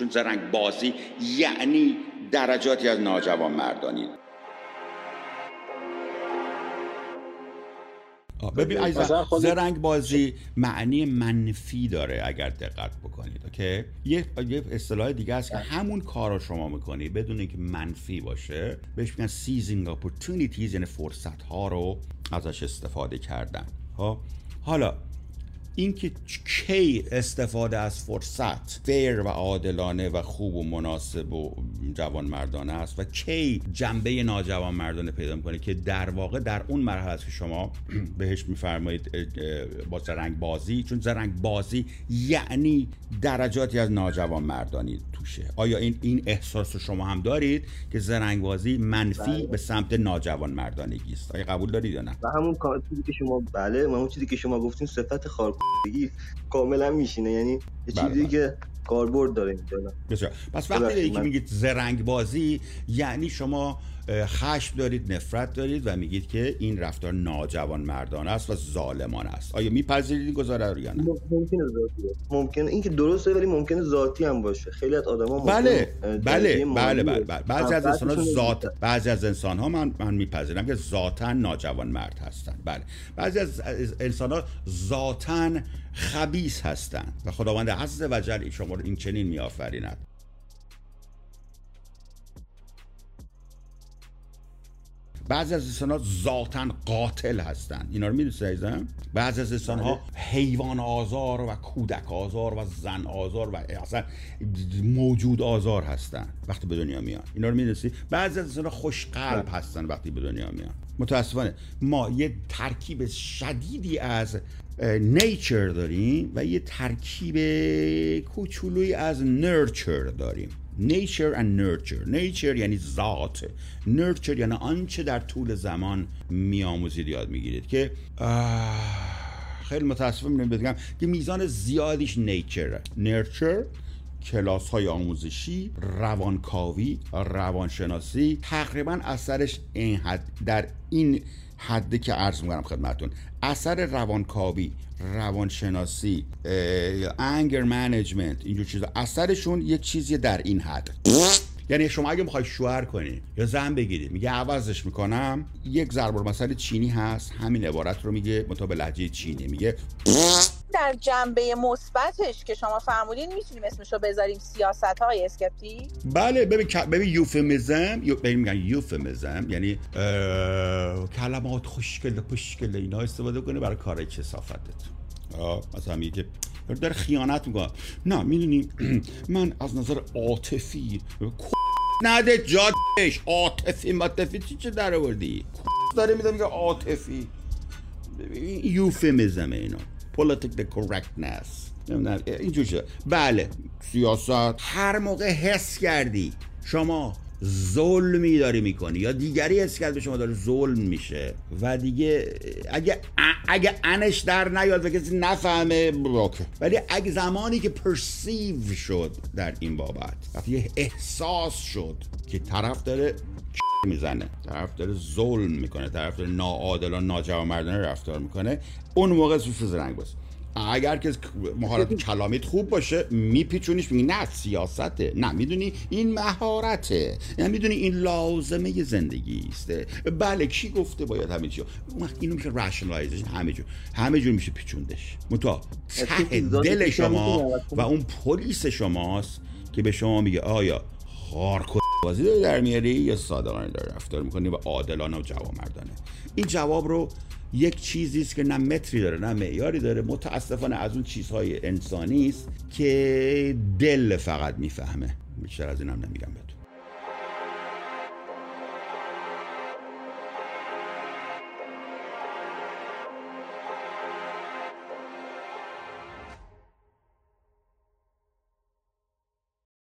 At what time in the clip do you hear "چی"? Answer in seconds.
184.38-184.56, 231.48-231.62